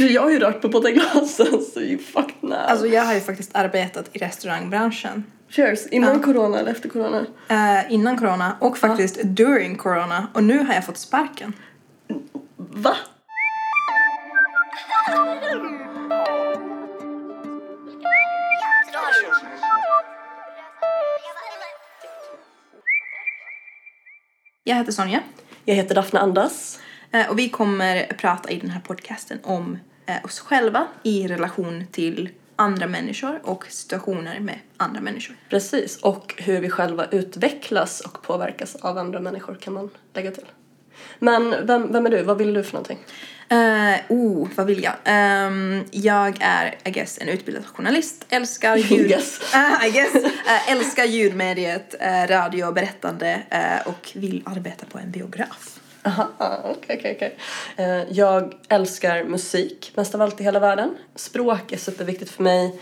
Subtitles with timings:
[0.00, 2.58] För jag har ju rört på båda glasen så you fucked now.
[2.58, 5.86] Alltså jag har ju faktiskt arbetat i restaurangbranschen Cheers!
[5.90, 7.26] Innan corona eller efter corona?
[7.48, 11.52] eh, innan corona och faktiskt during corona och nu har jag fått sparken.
[12.56, 12.96] Va?
[24.64, 25.20] Jag heter Sonja
[25.64, 26.80] Jag heter Daphne Andas.
[27.10, 29.78] eh, och vi kommer prata i den här podcasten om
[30.24, 35.36] oss själva i relation till andra människor och situationer med andra människor.
[35.48, 40.44] Precis, och hur vi själva utvecklas och påverkas av andra människor kan man lägga till.
[41.18, 42.22] Men vem, vem är du?
[42.22, 42.98] Vad vill du för någonting?
[43.52, 44.92] Uh, oh, vad vill jag?
[45.04, 48.26] Ehm, jag är, I guess, en utbildad journalist.
[48.28, 49.08] Älskar ljud...
[49.08, 49.54] Guess.
[49.54, 50.14] Eh, I guess.
[50.14, 55.79] Eh, älskar ljudmediet, uh, radio berättande eh, och vill arbeta på en biograf.
[56.02, 56.28] Aha,
[56.64, 57.36] okej, okej, okej.
[57.76, 60.96] Eh, Jag älskar musik mest av allt i hela världen.
[61.14, 62.80] Språk är superviktigt för mig.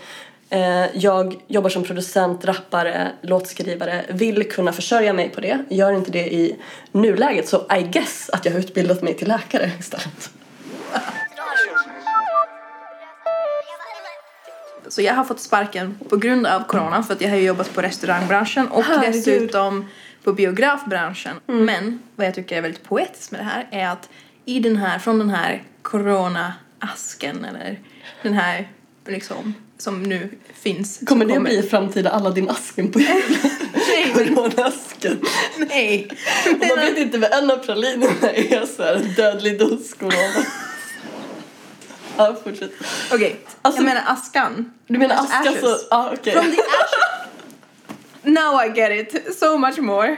[0.49, 5.65] Eh, Jag jobbar som producent, rappare, låtskrivare, vill kunna försörja mig på det.
[5.69, 6.55] Gör inte det i
[6.91, 10.29] nuläget så I guess att jag har utbildat mig till läkare istället.
[14.87, 17.81] Så jag har fått sparken på grund av corona för att jag har jobbat på
[17.81, 19.13] restaurangbranschen och Herregud.
[19.13, 19.85] dessutom
[20.29, 21.35] på biografbranschen.
[21.45, 24.09] Men vad jag tycker är väldigt poetiskt med det här är att
[24.45, 27.79] i den här, från den här corona-asken eller
[28.21, 28.69] den här
[29.07, 30.99] liksom som nu finns.
[31.05, 33.09] Kommer det bli framtida Aladdin-asken på jul?
[33.73, 35.19] Nej, men- Corona-asken.
[35.57, 36.11] Nej.
[36.45, 40.45] Man vet inte vad en av pralinerna är så här dödlig dos corona.
[42.17, 42.71] Ja, fortsätt.
[43.11, 44.71] Okej, Alltså- jag menar askan.
[44.87, 45.77] Du menar Alltså aska så...
[45.89, 46.33] Ja, okej.
[46.33, 47.08] From the ashes.
[48.29, 50.17] Now I get it so much more.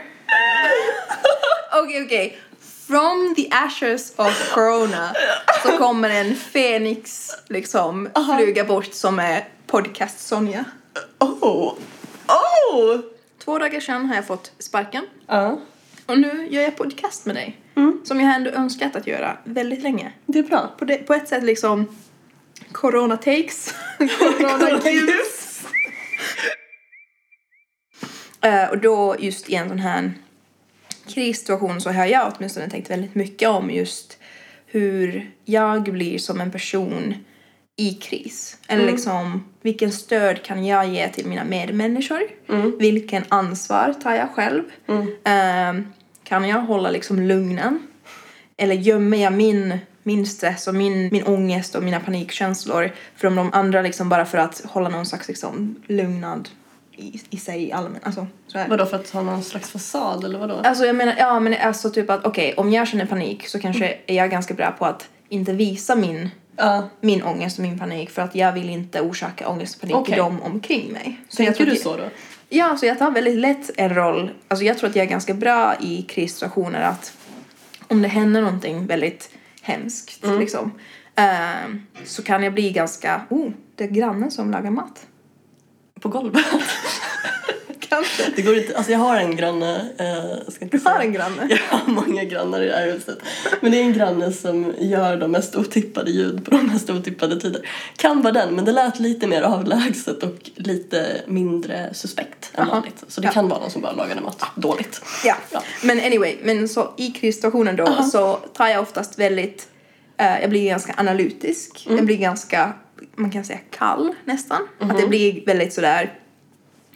[1.82, 2.38] Okej, okej.
[2.86, 5.14] From the ashes of corona
[5.62, 10.64] så kommer en fenix liksom flyga bort som är podcast Sonja.
[11.18, 11.74] Oh!
[12.28, 13.00] Oh!
[13.44, 15.60] Två dagar sedan har jag fått sparken Ja,
[16.06, 17.56] och nu gör jag podcast med dig.
[18.04, 20.12] Som jag ändå önskat att göra väldigt länge.
[20.26, 20.70] det är bra.
[20.78, 21.96] På, det, på ett sätt liksom
[22.72, 25.62] corona takes, corona gives.
[28.42, 30.12] Eh, och då just i en sån här
[31.06, 34.18] krissituation så har jag åtminstone tänkt väldigt mycket om just
[34.66, 37.14] hur jag blir som en person
[37.76, 38.58] i kris.
[38.68, 42.22] Eller liksom vilken stöd kan jag ge till mina medmänniskor?
[42.78, 44.62] Vilken ansvar tar jag själv?
[45.24, 45.84] Eh,
[46.24, 47.78] kan jag hålla liksom lugnen?
[48.56, 53.52] Eller gömmer jag min, min stress och min, min ångest och mina panikkänslor från de
[53.52, 56.48] andra liksom bara för att hålla någon slags liksom lugnad
[56.96, 58.26] i, i sig allmän, alltså.
[58.68, 60.54] Vadå, för att ha någon slags fasad eller vadå?
[60.54, 63.98] Alltså jag menar, ja men alltså typ att okej om jag känner panik så kanske
[64.06, 66.88] är jag ganska bra på att inte visa min, Ja.
[67.00, 70.14] min ångest och min panik för att jag vill inte orsaka ångest och panik Okej.
[70.14, 71.20] i dem omkring mig.
[71.28, 72.04] Så jag Tänker tror du så då?
[72.48, 74.30] Ja, så jag tar väldigt lätt en roll.
[74.48, 77.12] Alltså jag tror att jag är ganska bra i krissituationer att
[77.88, 79.30] om det händer någonting väldigt
[79.62, 80.72] hemskt liksom
[81.14, 85.06] ehm, så kan jag bli ganska, oh, det är grannen som lagar mat.
[86.02, 86.44] På golvet?
[87.88, 88.22] Kanske.
[88.36, 91.12] Det går inte, alltså jag har en granne, eh, ska inte Du har säga- en
[91.12, 91.46] granne?
[91.50, 93.18] Jag har många grannar i det här huset.
[93.60, 97.40] Men det är en granne som gör de mest otippade ljud på de mest otippade
[97.40, 97.68] tider.
[97.96, 103.04] Kan vara den, men det lät lite mer avlägset och lite mindre suspekt än vanligt.
[103.08, 103.32] Så det Ja.
[103.32, 105.02] kan vara någon som bara lagade mat dåligt.
[105.24, 105.34] Ja.
[105.50, 105.62] Ja.
[105.82, 109.68] Men anyway, men så i krissituationen då så tar jag oftast väldigt,
[110.16, 111.86] eh, jag blir ganska analytisk.
[111.90, 112.72] Jag blir ganska,
[113.16, 114.68] man kan säga kall nästan.
[114.78, 116.18] Att det blir väldigt sådär,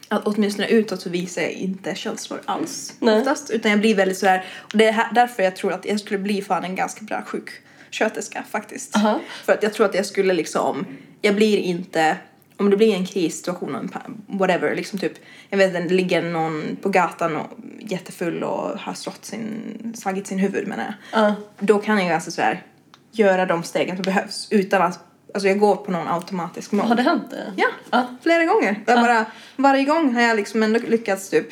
[0.08, 3.18] att åtminstone utåt så visar jag inte känslor alls Nej.
[3.18, 3.50] oftast.
[3.50, 6.18] Utan jag blir väldigt sådär, och det är här, därför jag tror att jag skulle
[6.18, 8.96] bli fan en ganska bra sjuksköterska faktiskt.
[8.96, 9.20] Aha.
[9.44, 10.86] För att jag tror att jag skulle liksom,
[11.20, 12.16] jag blir inte,
[12.56, 13.90] om det blir en krissituation,
[14.26, 15.12] whatever, liksom typ,
[15.48, 17.46] jag vet inte, det ligger någon på gatan och
[17.80, 21.22] jättefull och har slått sin, slagit sin huvud menar jag.
[21.22, 21.34] Ja.
[21.58, 22.62] Då kan jag alltså sådär
[23.12, 25.00] göra de stegen som behövs utan att,
[25.36, 26.86] alltså jag går på någon automatisk mål.
[26.86, 27.52] Har det hänt det?
[27.56, 28.06] Ja, Ja.
[28.22, 28.80] flera gånger.
[28.86, 29.24] Jag bara,
[29.56, 31.46] varje gång har jag liksom ändå lyckats typ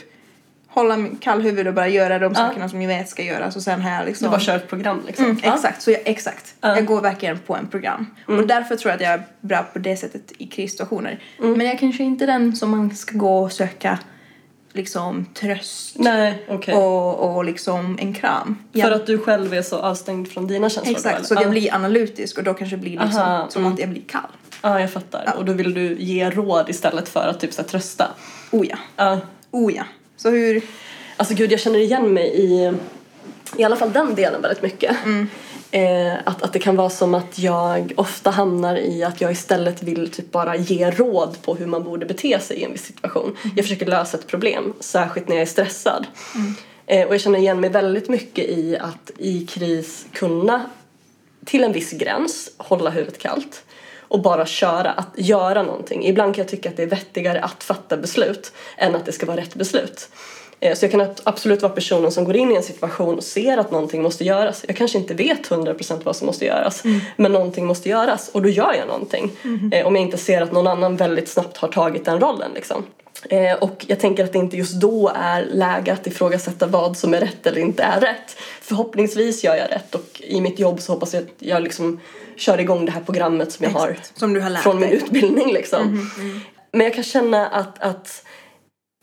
[0.68, 3.62] hålla min kall huvud och bara göra de sakerna som jag vet ska göras och
[3.62, 5.24] sen har jag liksom Du bara kör ett program liksom?
[5.24, 5.38] Mm.
[5.42, 6.54] Exakt, så jag, exakt.
[6.60, 6.76] Ja.
[6.76, 8.06] Jag går verkligen på en program.
[8.26, 11.22] Och därför tror jag att jag är bra på det sättet i krissituationer.
[11.38, 13.98] Men jag kanske inte är den som man ska gå och söka
[14.74, 16.74] liksom tröst Nej, okej.
[16.74, 18.58] och, och liksom en kram.
[18.72, 21.26] För Jag- att du själv är så avstängd från dina känslor då, Exakt, eller?
[21.26, 21.50] så att jag Ja.
[21.50, 24.30] blir analytisk och då kanske det blir liksom Aha, som att jag blir kall.
[24.62, 25.34] Ja, jag fattar.
[25.38, 28.10] Och då vill du ge råd istället för att typ så här, trösta.
[28.50, 29.20] Oh ja, Ja.
[29.50, 29.82] oh ja.
[30.16, 30.62] Så hur,
[31.16, 32.72] Alltså gud, jag känner igen mig i
[33.56, 34.96] i alla fall den delen väldigt mycket.
[35.74, 39.82] Eh, att, att det kan vara som att jag ofta hamnar i att jag istället
[39.82, 43.36] vill typ bara ge råd på hur man borde bete sig i en viss situation.
[43.56, 46.06] Jag försöker lösa ett problem, särskilt när jag är stressad.
[46.86, 50.66] Eh, och jag känner igen mig väldigt mycket i att i kris kunna
[51.44, 53.64] till en viss gräns hålla huvudet kallt
[53.98, 56.06] och bara köra, att göra någonting.
[56.06, 59.26] Ibland kan jag tycka att det är vettigare att fatta beslut än att det ska
[59.26, 60.08] vara rätt beslut.
[60.64, 63.24] Eh, Så jag kan ab- absolut vara personen som går in i en situation och
[63.24, 64.64] ser att någonting måste göras.
[64.68, 66.82] Jag kanske inte vet 100% vad som måste göras,
[67.16, 69.30] men någonting måste göras och då gör jag någonting.
[69.72, 72.84] Eh, Om jag inte ser att någon annan väldigt snabbt har tagit den rollen liksom.
[73.30, 77.14] Eh, Och jag tänker att det inte just då är läge att ifrågasätta vad som
[77.14, 78.36] är rätt eller inte är rätt.
[78.60, 82.00] Förhoppningsvis gör jag rätt och i mitt jobb så hoppas jag att jag liksom
[82.36, 84.18] kör igång det här programmet som jag har Exakt.
[84.18, 86.10] Som du har lärt från min utbildning liksom.
[86.72, 88.24] Men jag kan känna att, att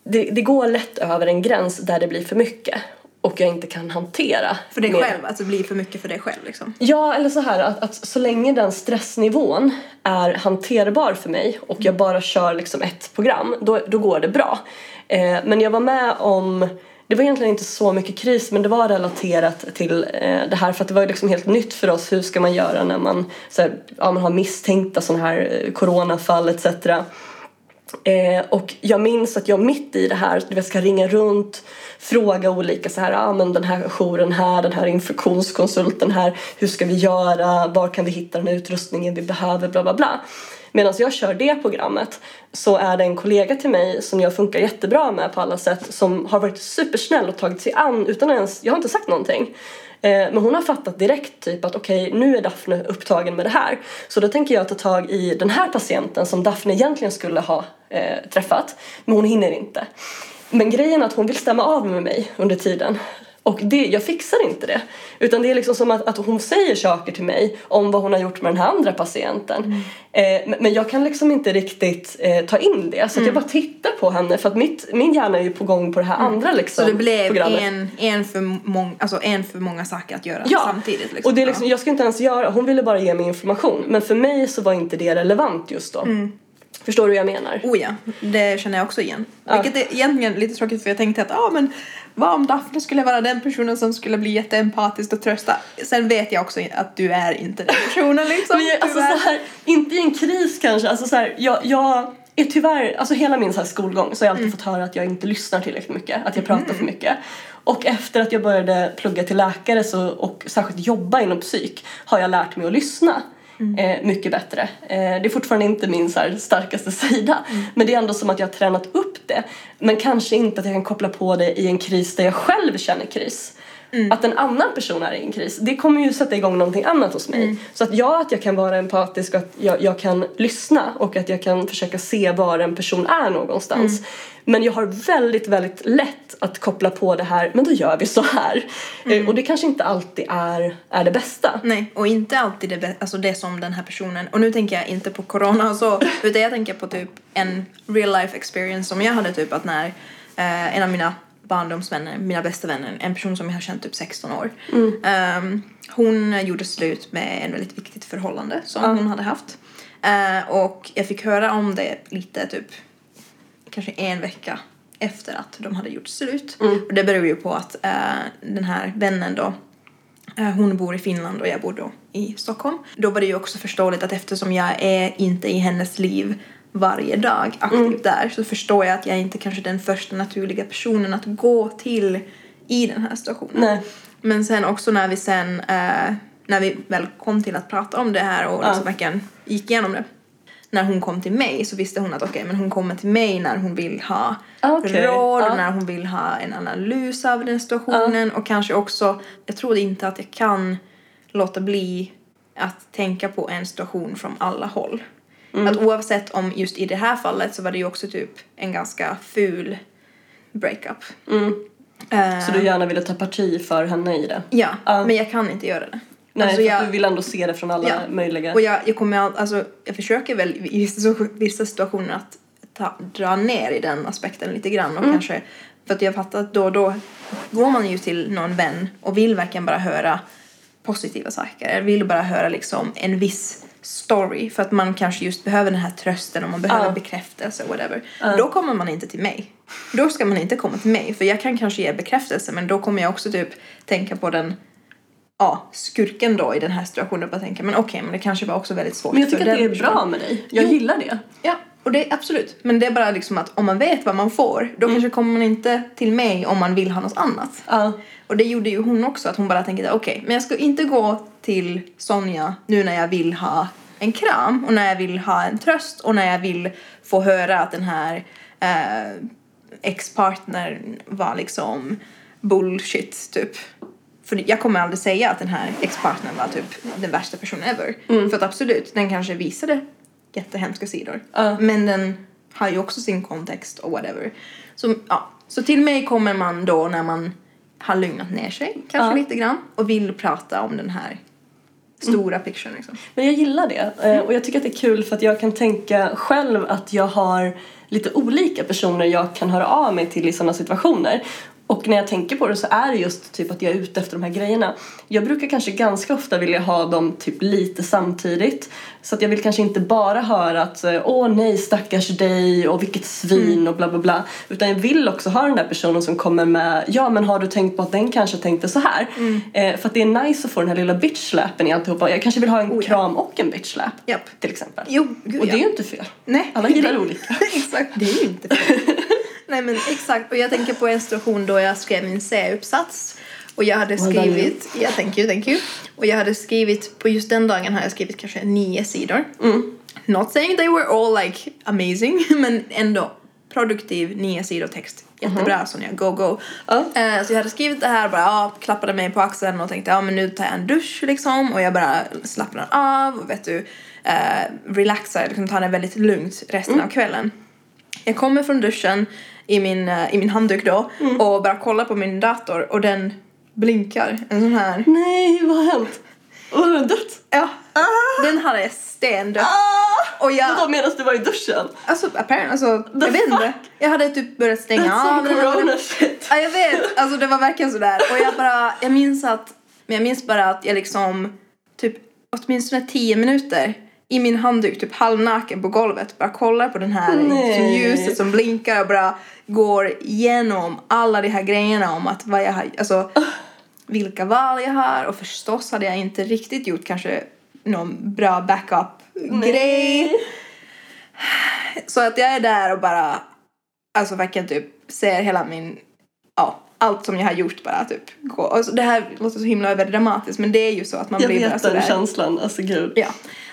[0.03, 2.77] det, det går lätt över en gräns där det blir för mycket
[3.21, 4.57] och jag inte kan hantera.
[4.71, 5.01] För dig mer.
[5.01, 6.73] själv, att det blir för mycket för dig själv liksom.
[6.79, 9.71] Ja, eller så här att, att så länge den stressnivån
[10.03, 14.27] är hanterbar för mig och jag bara kör liksom ett program, då, då går det
[14.27, 14.59] bra.
[15.07, 16.67] Eh, men jag var med om
[17.07, 20.71] det var egentligen inte så mycket kris men det var relaterat till eh, det här
[20.71, 22.11] för att det var liksom helt nytt för oss.
[22.11, 25.71] Hur ska man göra när man, så här, ja, man har misstänkta sådana här eh,
[25.71, 26.65] coronafall etc.
[28.03, 31.63] Eh, och jag minns att jag mitt i det här, du vet, ska ringa runt,
[31.99, 36.67] fråga olika så här, ah, men den här jouren här, den här infektionskonsulten här, hur
[36.67, 40.21] ska vi göra, var kan vi hitta den här utrustningen vi behöver, bla bla bla.
[40.71, 42.19] Medan jag kör det programmet
[42.53, 45.93] så är det en kollega till mig som jag funkar jättebra med på alla sätt
[45.93, 49.55] som har varit supersnäll och tagit sig an utan ens, jag har inte sagt någonting.
[50.01, 53.49] Eh, Men hon har fattat direkt typ att okej, nu är Daphne upptagen med det
[53.49, 53.79] här.
[54.07, 57.65] Så då tänker jag ta tag i den här patienten som Daphne egentligen skulle ha
[57.89, 58.75] eh, träffat.
[59.05, 59.87] Men hon hinner inte.
[60.49, 62.97] Men grejen är att hon vill stämma av med mig under tiden.
[63.43, 64.81] Och det, jag fixar inte det.
[65.19, 68.13] Utan det är liksom som att, att hon säger saker till mig om vad hon
[68.13, 69.83] har gjort med den här andra patienten.
[70.11, 73.11] Eh, men, jag kan liksom inte riktigt eh, ta in det.
[73.11, 75.63] Så att jag bara tittar på henne för att mitt, min hjärna är ju på
[75.63, 77.61] gång på det här andra liksom, Så det blev programmet.
[77.61, 81.13] en, en, för mång, alltså en för många saker att göra Ja, samtidigt.
[81.13, 81.29] Liksom.
[81.29, 83.83] och det är liksom, jag ska inte ens göra, hon ville bara ge mig information.
[83.87, 86.07] Men för mig så var inte det relevant just då.
[86.85, 87.61] Förstår du hur jag menar?
[87.63, 89.25] Oh ja, det känner jag också igen.
[89.51, 91.73] Vilket är egentligen lite tråkigt för jag tänkte att ah, men
[92.15, 95.57] vad om Daphne skulle vara den personen som skulle bli jätteempatisk och trösta.
[95.83, 98.57] Sen vet jag också att du är inte den personen liksom.
[98.57, 100.89] Men jag, alltså så här, inte i en kris kanske.
[100.89, 104.27] Alltså så här, jag, jag är tyvärr, alltså hela min så här skolgång så har
[104.27, 107.17] jag alltid fått höra att jag inte lyssnar tillräckligt mycket, att jag pratar för mycket.
[107.63, 112.19] Och efter att jag började plugga till läkare så, och särskilt jobba inom psyk har
[112.19, 113.21] jag lärt mig att lyssna.
[113.77, 114.61] Eh, mycket bättre.
[114.61, 117.37] Eh, det är fortfarande inte min så starkaste sida.
[117.75, 119.43] Men det är ändå som att jag har tränat upp det.
[119.79, 122.77] Men kanske inte att jag kan koppla på det i en kris där jag själv
[122.77, 123.53] känner kris.
[124.11, 127.13] Att en annan person är i en kris, det kommer ju sätta igång någonting annat
[127.13, 127.55] hos mig.
[127.73, 131.15] Så att ja, att jag kan vara empatisk och att jag, jag kan lyssna och
[131.15, 134.01] att jag kan försöka se var en person är någonstans.
[134.45, 138.05] Men jag har väldigt, väldigt lätt att koppla på det här, men då gör vi
[138.05, 138.63] så här.
[139.05, 141.59] Eh, Och det kanske inte alltid är, är det bästa.
[141.63, 144.87] Nej, och inte alltid det, alltså det som den här personen, och nu tänker jag
[144.87, 149.01] inte på corona och så, utan jag tänker på typ en real life experience som
[149.01, 149.85] jag hade typ att när
[150.35, 151.13] eh, en av mina
[151.43, 154.49] barndomsvänner, mina bästa vänner, en person som jag har känt typ 16 år,
[155.03, 155.61] ehm,
[155.95, 159.57] hon gjorde slut med en väldigt viktigt förhållande som hon hade haft.
[160.01, 162.65] Eh, och jag fick höra om det lite typ
[163.71, 164.59] kanske en vecka
[164.99, 166.57] efter att de hade gjort slut.
[166.87, 167.91] Och det beror ju på att eh,
[168.41, 169.53] den här vännen då
[170.35, 172.77] Eh, Hon bor i Finland och jag bor då i Stockholm.
[172.97, 176.39] Då var det ju också förståeligt att eftersom jag är inte i hennes liv
[176.71, 180.63] varje dag aktivt där så förstår jag att jag är inte kanske den första naturliga
[180.63, 182.19] personen att gå till
[182.67, 183.61] i den här situationen.
[183.61, 183.81] Nej.
[184.21, 186.13] Men sen också när vi sen, eh,
[186.47, 189.91] när vi väl kom till att prata om det här och liksom verkligen gick igenom
[189.91, 190.03] det.
[190.73, 193.39] När hon kom till mig så visste hon att okej, men hon kommer till mig
[193.39, 195.55] när hon vill ha Okej, råd, ja.
[195.55, 200.07] när hon vill ha en analys av den situationen och kanske också, jag tror inte
[200.07, 200.77] att jag kan
[201.31, 202.11] låta bli
[202.55, 205.03] att tänka på en situation från alla håll.
[205.53, 205.67] Mm.
[205.67, 208.71] Att oavsett om just i det här fallet så var det ju också typ en
[208.71, 209.77] ganska ful
[210.51, 210.97] breakup.
[212.09, 214.41] Eh, Så du gärna ville ta parti för henne i det?
[214.49, 215.05] ja, Ja.
[215.05, 215.99] men jag kan inte göra det.
[216.33, 217.95] Nej, Alltså, jag- du vill ändå se det från alla Ja.
[218.09, 218.53] möjliga...
[218.53, 222.37] Och jag, jag kommer all, alltså, jag försöker väl i vissa, vissa situationer att
[222.73, 225.41] ta, dra ner i den aspekten lite grann och kanske,
[225.87, 226.93] för att jag fattar att då och då
[227.51, 230.19] går man ju till någon vän och vill verkligen bara höra
[230.83, 235.71] positiva saker, vill bara höra liksom en viss story för att man kanske just behöver
[235.71, 236.91] den här trösten och man behöver Ja.
[236.91, 238.01] bekräftelse whatever.
[238.37, 239.51] Då kommer man inte till mig.
[239.93, 242.79] Då ska man inte komma till mig för jag kan kanske ge bekräftelse men då
[242.79, 243.49] kommer jag också typ
[243.85, 244.53] tänka på den
[245.41, 248.45] ja, skurken då i den här situationen och bara tänka men okej men det kanske
[248.45, 249.93] var också väldigt svårt Men jag för tycker att det är personen.
[249.93, 250.45] bra med dig.
[250.49, 250.69] Jag Jo.
[250.71, 251.17] gillar det.
[251.41, 252.57] Ja, och det är absolut.
[252.63, 254.95] Men det är bara liksom att om man vet vad man får då Mm.
[254.95, 257.63] kanske kommer man inte till mig om man vill ha något annat.
[257.67, 257.91] Ja.
[258.27, 260.83] Och det gjorde ju hon också, att hon bara tänkte okej, men jag ska inte
[260.83, 263.67] gå till Sonja nu när jag vill ha
[263.99, 266.69] en kram och när jag vill ha en tröst och när jag vill
[267.03, 268.23] få höra att den här
[268.59, 269.11] eh,
[269.81, 271.99] ex-partnern var liksom
[272.41, 273.51] bullshit typ.
[274.31, 276.63] För jag kommer aldrig säga att den här ex-partnern var typ
[276.95, 277.95] den värsta personen ever.
[278.29, 279.79] För att absolut, den kanske visade
[280.33, 281.19] jättehemska sidor.
[281.33, 281.57] Ja.
[281.59, 284.31] Men den har ju också sin kontext och whatever.
[284.75, 285.29] Så, ja.
[285.47, 287.31] så till mig kommer man då när man
[287.79, 289.15] har lugnat ner sig kanske Ja.
[289.23, 291.17] lite grann och vill prata om den här
[291.99, 292.97] stora picturen liksom.
[293.15, 293.93] Men jag gillar det.
[294.03, 296.93] Eh, Och jag tycker att det är kul för att jag kan tänka själv att
[296.93, 297.57] jag har
[297.87, 301.23] lite olika personer jag kan höra av mig till i sådana situationer.
[301.71, 303.99] Och när jag tänker på det så är det just typ att jag är ute
[303.99, 304.75] efter de här grejerna.
[305.07, 308.69] Jag brukar kanske ganska ofta vilja ha dem typ lite samtidigt.
[309.01, 312.83] Så att jag vill kanske inte bara höra att eh, åh nej stackars dig och
[312.83, 314.23] vilket svin och bla bla bla.
[314.49, 317.47] Utan jag vill också ha den där personen som kommer med ja men har du
[317.47, 319.07] tänkt på att den kanske tänkte så här.
[319.53, 322.09] Eh, för att det är nice att få den här lilla bitch-slappen i alltihopa.
[322.09, 322.81] Jag kanske vill ha en Oh, ja.
[322.81, 324.29] kram och en bitch-slap Japp.
[324.39, 324.85] till exempel.
[324.89, 325.63] Jo, gud och det är ja.
[325.63, 326.05] ju inte fel.
[326.25, 326.51] Nej.
[326.53, 327.35] Alla gillar olika.
[327.55, 328.79] exakt, det är ju inte fel.
[329.51, 333.17] Nej men exakt, och jag tänker på en situation då jag skrev min C-uppsats
[333.55, 335.59] och jag hade skrivit, ja thank you, thank you.
[335.95, 339.23] Och jag hade skrivit, på just den dagen hade jag skrivit kanske nio sidor.
[339.43, 339.77] Mm.
[340.05, 343.11] Not saying they were all like amazing, men ändå
[343.53, 345.05] produktiv nio sidor text.
[345.19, 346.39] Jättebra Sonja, go go.
[346.67, 346.85] Ja.
[346.95, 349.91] Eh, så jag hade skrivit det här bara ja, klappade mig på axeln och tänkte
[349.91, 353.43] ja men nu tar jag en dusch liksom och jag bara slappnar av och vet
[353.43, 353.65] du
[354.03, 354.13] eh,
[354.67, 357.31] relaxar, liksom tar det väldigt lugnt resten av kvällen.
[358.03, 359.05] Jag kommer från duschen
[359.51, 360.89] i min, eh, i min handduk då
[361.19, 363.13] och bara kollar på min dator och den
[363.53, 364.17] blinkar.
[364.29, 364.83] En sån här.
[364.87, 365.99] Nej, vad har hänt?
[366.51, 367.19] Har den dött?
[367.29, 367.49] Ja.
[368.23, 369.43] Den hade stendött.
[369.43, 370.25] Ah!
[370.25, 370.55] Och jag...
[370.55, 371.67] Vadå medan du var i duschen?
[371.85, 372.65] Alltså, apparently, alltså,
[373.05, 373.53] jag vet inte.
[373.79, 375.35] Jag hade typ börjat stänga That's av den.
[375.35, 376.27] corona shit.
[376.29, 376.97] Ja, jag vet.
[376.97, 378.01] Alltså det var verkligen sådär.
[378.11, 379.53] Och jag bara, jag minns att,
[379.87, 381.37] men jag minns bara att jag liksom
[381.77, 381.97] typ
[382.37, 383.73] åtminstone tio minuter
[384.11, 387.55] i min handduk, typ halvnaken på golvet, bara kollar på den här Nej.
[387.57, 389.15] som ljuset som blinkar och bara
[389.47, 393.09] går igenom alla de här grejerna om att vad jag har, alltså
[393.87, 397.23] vilka val jag har och förstås hade jag inte riktigt gjort kanske
[397.63, 400.11] någon bra backup-grej.
[401.87, 403.21] Så att jag är där och bara,
[403.99, 405.77] alltså verkligen typ ser hela min,
[406.35, 408.47] ja, allt som jag har gjort bara typ gå.
[408.47, 411.29] Alltså, det här låter så himla överdramatiskt men det är ju så att man Jag
[411.29, 411.87] blir bara vet den sådär.
[411.87, 412.91] känslan, alltså gud.
[412.95, 413.07] Ja.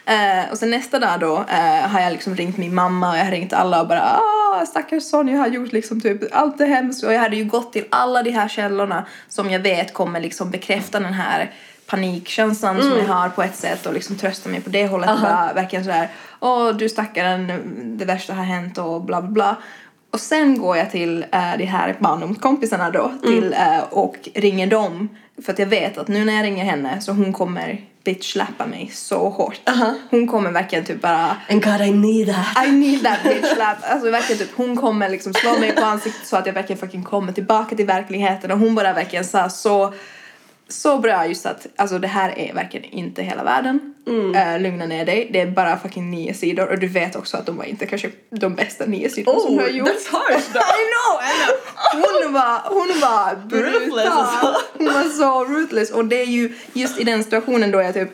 [0.09, 3.25] Eh, och sen nästa dag då eh, har jag liksom ringt min mamma och jag
[3.25, 7.05] har ringt alla och bara ah stackars Sonja har gjort liksom typ allt det hemskt.
[7.05, 10.51] Och jag hade ju gått till alla de här källorna som jag vet kommer liksom
[10.51, 11.53] bekräfta den här
[11.87, 15.11] panikkänslan som jag har på ett sätt och liksom trösta mig på det hållet.
[15.11, 16.09] Och bara verkligen sådär
[16.41, 17.53] åh du stackaren
[17.99, 19.57] det värsta har hänt och bla bla bla
[20.11, 25.09] och sen går jag till äh, de här barndomskompisarna då till, eh, och ringer dem
[25.43, 28.91] för att jag vet att nu när jag ringer henne så hon kommer bitch-slappa mig
[28.95, 29.61] så hårt.
[30.11, 32.67] Hon kommer verkligen typ bara And God I need that.
[32.67, 33.77] I need that bitch slap.
[33.83, 37.03] Alltså verkligen typ hon kommer liksom slå mig på ansiktet så att jag verkligen fucking
[37.03, 39.95] kommer tillbaka till verkligheten och hon bara verkligen sa så
[40.69, 43.95] så bra just att alltså det här är verkligen inte hela världen.
[44.07, 44.63] Mm.
[44.63, 45.29] lugna ner dig.
[45.33, 48.11] Det är bara fucking nio sidor och du vet också att de var inte kanske
[48.31, 49.89] de bästa nio sidorna som du har gjort.
[49.89, 50.63] Oh, that's harsh though.
[50.63, 51.55] I know, I know.
[51.93, 53.99] Hon var, hon var brutal.
[53.99, 54.63] alltså.
[54.79, 58.11] Hon var så ruthless och det är ju just i den situationen då jag typ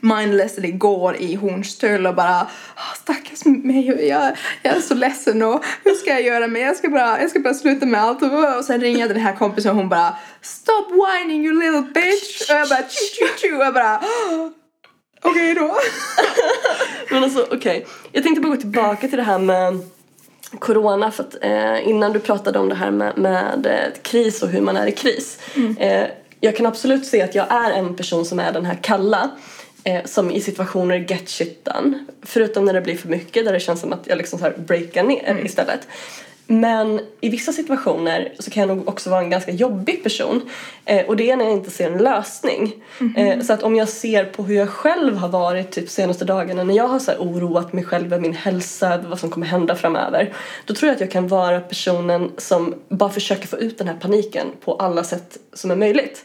[0.00, 2.40] mindlessly går i Hornstull och bara
[2.74, 6.76] "Ah, stackars mig jag, jag är så ledsen och hur ska jag göra men jag
[6.76, 8.22] ska bara, jag ska bara sluta med allt.
[8.22, 11.92] Och, och sen ringer jag den här kompisen och hon bara stop whining you little
[11.94, 12.50] bitch.
[12.50, 13.56] Och jag bara tju tju tju.
[13.56, 14.50] Och jag bara "Ah,
[15.22, 15.76] okej då.
[17.10, 19.78] Men alltså okej, jag tänkte bara gå tillbaka till det här med
[20.58, 24.48] corona för att eh, innan du pratade om det här med, med eh, kris och
[24.48, 25.38] hur man är i kris.
[25.78, 26.04] Eh,
[26.40, 29.30] jag kan absolut se att jag är en person som är den här kalla
[29.86, 32.04] eh, som i situationer get shit done.
[32.22, 34.54] Förutom när det blir för mycket där det känns som att jag liksom så här
[34.58, 35.88] breakar ner istället.
[36.48, 40.50] Men i vissa situationer så kan jag nog också vara en ganska jobbig person.
[40.84, 42.72] Eh, och det är när jag inte ser en lösning.
[43.16, 46.64] Eh, så att om jag ser på hur jag själv har varit typ senaste dagarna
[46.64, 49.74] när jag har så oroat mig själv över min hälsa, över vad som kommer hända
[49.76, 50.34] framöver.
[50.64, 53.96] Då tror jag att jag kan vara personen som bara försöker få ut den här
[53.96, 56.24] paniken på alla sätt som är möjligt.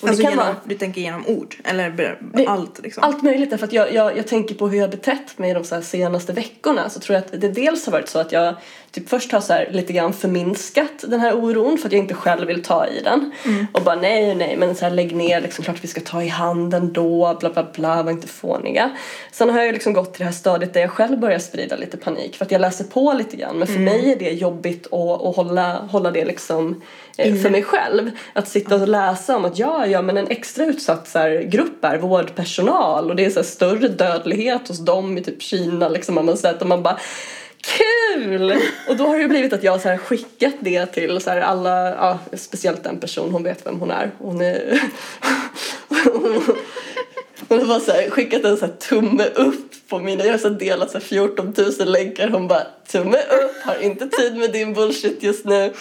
[0.00, 1.56] Och Alltså genom, vara du tänker genom ord?
[1.64, 3.02] Eller allt liksom?
[3.02, 3.50] allt möjligt.
[3.50, 6.90] Därför att jag, jag, jag tänker på hur jag betett mig de så senaste veckorna.
[6.90, 8.54] Så tror jag att det dels har varit så att jag
[8.96, 12.14] typ först har så här lite grann förminskat den här oron för att jag inte
[12.14, 13.32] själv vill ta i den.
[13.72, 16.28] Och bara nej, nej, men så här, lägg ner, liksom, klart vi ska ta i
[16.28, 18.90] handen då, bla bla bla, var inte fåniga.
[19.32, 21.96] Sen har jag liksom gått till det här stadiet där jag själv börjar sprida lite
[21.96, 23.58] panik för att jag läser på lite grann.
[23.58, 26.82] Men för mig är det jobbigt att, att hålla, hålla det liksom
[27.16, 28.10] eh, för mig själv.
[28.32, 31.84] Att sitta och läsa om att ja, ja, men en extra utsatt så här, grupp
[31.84, 36.16] är vårdpersonal och det är så här, större dödlighet hos dem i typ Kina liksom
[36.16, 36.98] har man sett och man bara
[37.66, 38.54] Kul!
[38.88, 42.18] Och då har det blivit att jag så här skickat det till så alla, ja,
[42.32, 44.10] speciellt en person, hon vet vem hon är.
[44.18, 44.80] Hon är...
[47.48, 50.90] Hon har bara så skickat en så tumme upp på mina, jag har så delat
[50.90, 52.28] så här 14 000 länkar.
[52.28, 55.72] Hon bara tumme upp, har inte tid med din bullshit just nu.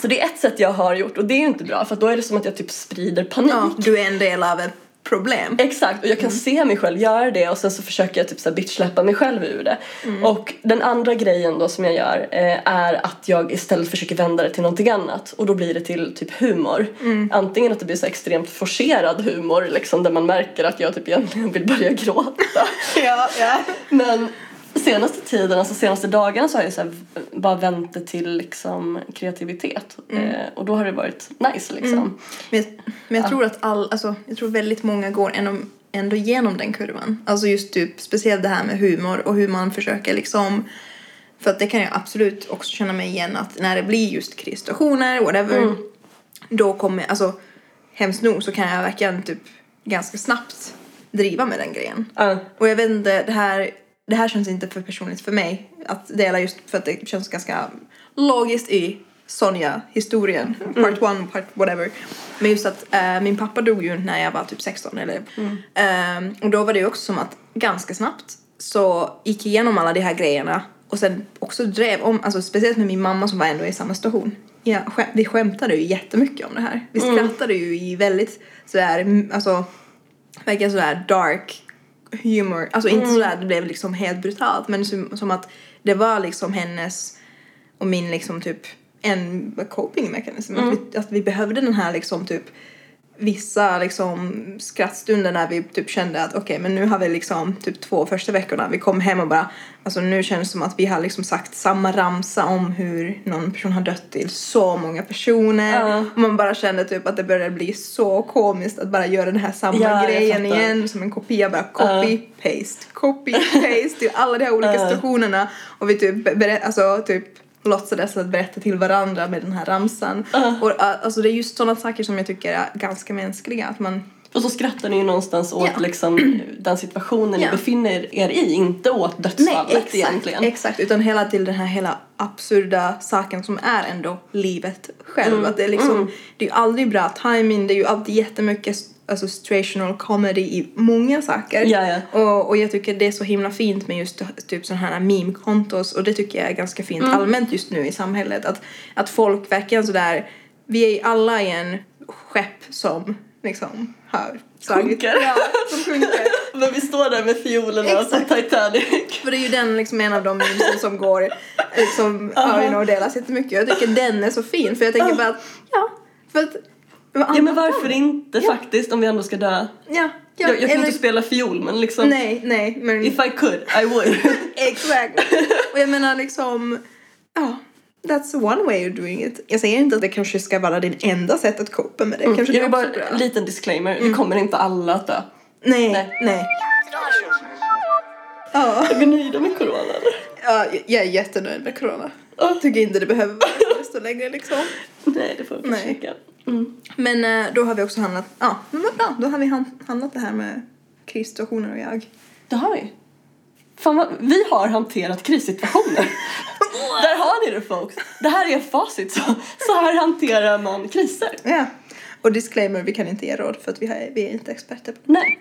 [0.00, 1.96] Så det är ett sätt jag har gjort och det är ju inte bra för
[1.96, 3.52] då är det som att jag typ sprider panik.
[3.52, 4.72] Ja, du är en del av ett
[5.04, 5.56] problem.
[5.58, 8.40] Exakt, och jag kan se mig själv göra det och sen så försöker jag typ
[8.40, 9.78] så bitchsläppa mig själv ur det.
[10.22, 14.42] Och den andra grejen då som jag gör eh, är att jag istället försöker vända
[14.42, 16.86] det till någonting annat och då blir det till typ humor.
[17.30, 21.08] Antingen att det blir så extremt forcerad humor liksom där man märker att jag typ
[21.08, 22.66] egentligen vill börja gråta.
[22.96, 23.60] Ja, ja.
[23.88, 24.28] Men
[24.74, 26.92] senaste tiden, alltså senaste dagarna så har jag så här
[27.32, 29.96] bara vänt till liksom kreativitet.
[30.08, 30.18] Eh,
[30.54, 32.18] och då har det varit nice liksom.
[32.50, 32.72] Men, jag-
[33.08, 35.56] men jag tror att all, alltså, jag tror väldigt många går ändå,
[35.92, 37.22] ändå igenom den kurvan.
[37.26, 40.64] Alltså just typ speciellt det här med humor och hur man försöker liksom
[41.40, 44.36] för att det kan jag absolut också känna mig igen att när det blir just
[44.36, 45.76] krissituationer, whatever,
[46.48, 47.32] då kommer, alltså
[47.92, 49.38] hemskt nog så kan jag verkligen typ
[49.84, 50.74] ganska snabbt
[51.10, 52.06] driva med den grejen.
[52.14, 52.36] Ja.
[52.58, 53.70] Och jag vet inte, det här,
[54.06, 57.28] det här känns inte för personligt för mig att dela just för att det känns
[57.28, 57.70] ganska
[58.16, 61.90] logiskt i Sonja-historien, part one, part whatever.
[62.38, 65.22] Men just att eh, min pappa dog ju när jag var typ 16 eller
[65.74, 68.24] Ehm, och då var det ju också som att ganska snabbt
[68.58, 72.86] så gick igenom alla de här grejerna och sen också drev om, alltså speciellt med
[72.86, 74.36] min mamma som var ändå i samma situation.
[74.62, 76.86] Ja, skä- vi skämtade ju jättemycket om det här.
[76.92, 79.64] Vi skrattade ju i väldigt sådär, mm, alltså
[80.44, 81.62] verkligen sådär dark
[82.22, 82.68] humor.
[82.72, 85.48] Alltså inte sådär det blev liksom helt brutalt men som, som att
[85.82, 87.18] det var liksom hennes
[87.78, 88.66] och min liksom typ
[89.02, 90.56] en coping mechanism.
[90.56, 92.44] Att, vi, att vi behövde den här liksom typ
[93.18, 97.80] vissa liksom skrattstunder när vi typ kände att okej men nu har vi liksom typ
[97.80, 98.68] två första veckorna.
[98.68, 99.50] Vi kom hem och bara
[99.82, 103.50] alltså nu känns det som att vi har liksom sagt samma ramsa om hur någon
[103.52, 105.98] person har dött till så många personer.
[105.98, 109.36] Och man bara kände typ att det började bli så komiskt att bara göra den
[109.40, 111.50] här samma Ja, grejen igen som en kopia.
[111.50, 114.88] Bara copy paste copy paste till alla de här olika Ja.
[114.88, 115.48] situationerna.
[115.78, 116.16] Och vi typ
[116.64, 117.24] alltså typ
[117.64, 120.24] låtsades att berätta till varandra med den här ramsan.
[120.60, 123.66] Och uh, alltså det är just sådana saker som jag tycker är ganska mänskliga.
[123.66, 124.02] Att man,
[124.34, 127.46] Och så skrattar ni ju någonstans åt liksom, den situationen Ja.
[127.46, 130.44] ni befinner er i, inte åt dödsfallet egentligen.
[130.44, 130.80] exakt.
[130.80, 135.34] Utan hela till den här hela absurda saken som är ändå livet själv.
[135.34, 135.44] Mm.
[135.50, 138.76] Att det är liksom, det är ju aldrig bra timing, det är ju alltid jättemycket
[139.08, 141.64] alltså situational comedy i många saker.
[141.64, 142.20] Ja, ja.
[142.20, 145.92] Och, och jag tycker det är så himla fint med just typ sådana här meme-kontos
[145.92, 147.16] och det tycker jag är ganska fint Mm.
[147.18, 148.44] allmänt just nu i samhället.
[148.44, 148.60] Att,
[148.94, 150.30] att folk verkligen sådär,
[150.66, 154.84] vi är alla i en skepp som liksom har slagit.
[154.86, 155.14] Sjunker.
[155.22, 155.34] Ja,
[155.70, 156.26] som sjunker.
[156.58, 158.34] Men vi står där med fiolerna och så.
[158.34, 158.84] Titanic.
[159.24, 161.28] För det är ju den liksom en av de memesen som går
[161.76, 163.52] liksom, ja, you know, delas jättemycket.
[163.52, 165.90] Jag tycker den är så fin för jag tänker bara att, ja,
[166.32, 166.56] för att
[167.14, 169.50] Ja men varför inte faktiskt om vi ändå ska dö?
[169.50, 173.14] Ja, ja, jag jag kan eller- inte spela fiol men liksom Nej, nej, men if
[173.26, 174.16] I could I would.
[174.56, 175.20] exakt.
[175.72, 176.78] Och jag menar liksom,
[177.34, 177.56] ja,
[178.08, 179.40] that's one way of doing it.
[179.46, 182.24] Jag säger inte att det kanske ska vara din enda sätt att copa med det.
[182.24, 183.02] Kanske jag det vill är bara bra.
[183.12, 185.22] en liten disclaimer, vi kommer inte alla att dö.
[185.64, 186.18] Nej, Nej.
[186.22, 186.44] nej.
[188.52, 190.14] Ja, Är vi nöjda med corona eller?
[190.44, 192.10] ja, jag är jättenöjd med corona.
[192.36, 194.56] Jag tycker inte det behöver vara så desto längre liksom.
[195.04, 196.14] Nej det får vi försöka.
[196.46, 196.76] Mm.
[196.96, 199.16] Men eh, då har vi också handlat, ja, men vad bra.
[199.20, 200.62] Då har vi han- handlat det här med
[201.04, 202.10] krissituationer och jag.
[202.48, 202.92] Det har vi.
[203.76, 205.96] Fan vad, vi har hanterat krissituationer.
[207.02, 207.94] Där har ni det folks.
[208.20, 209.12] Det här är facit.
[209.12, 209.20] Så,
[209.58, 211.36] så här hanterar man kriser.
[211.42, 211.66] Ja.
[212.22, 214.92] Och disclaimer, vi kan inte ge råd för att vi, har, vi är inte experter
[214.92, 215.38] på Nej.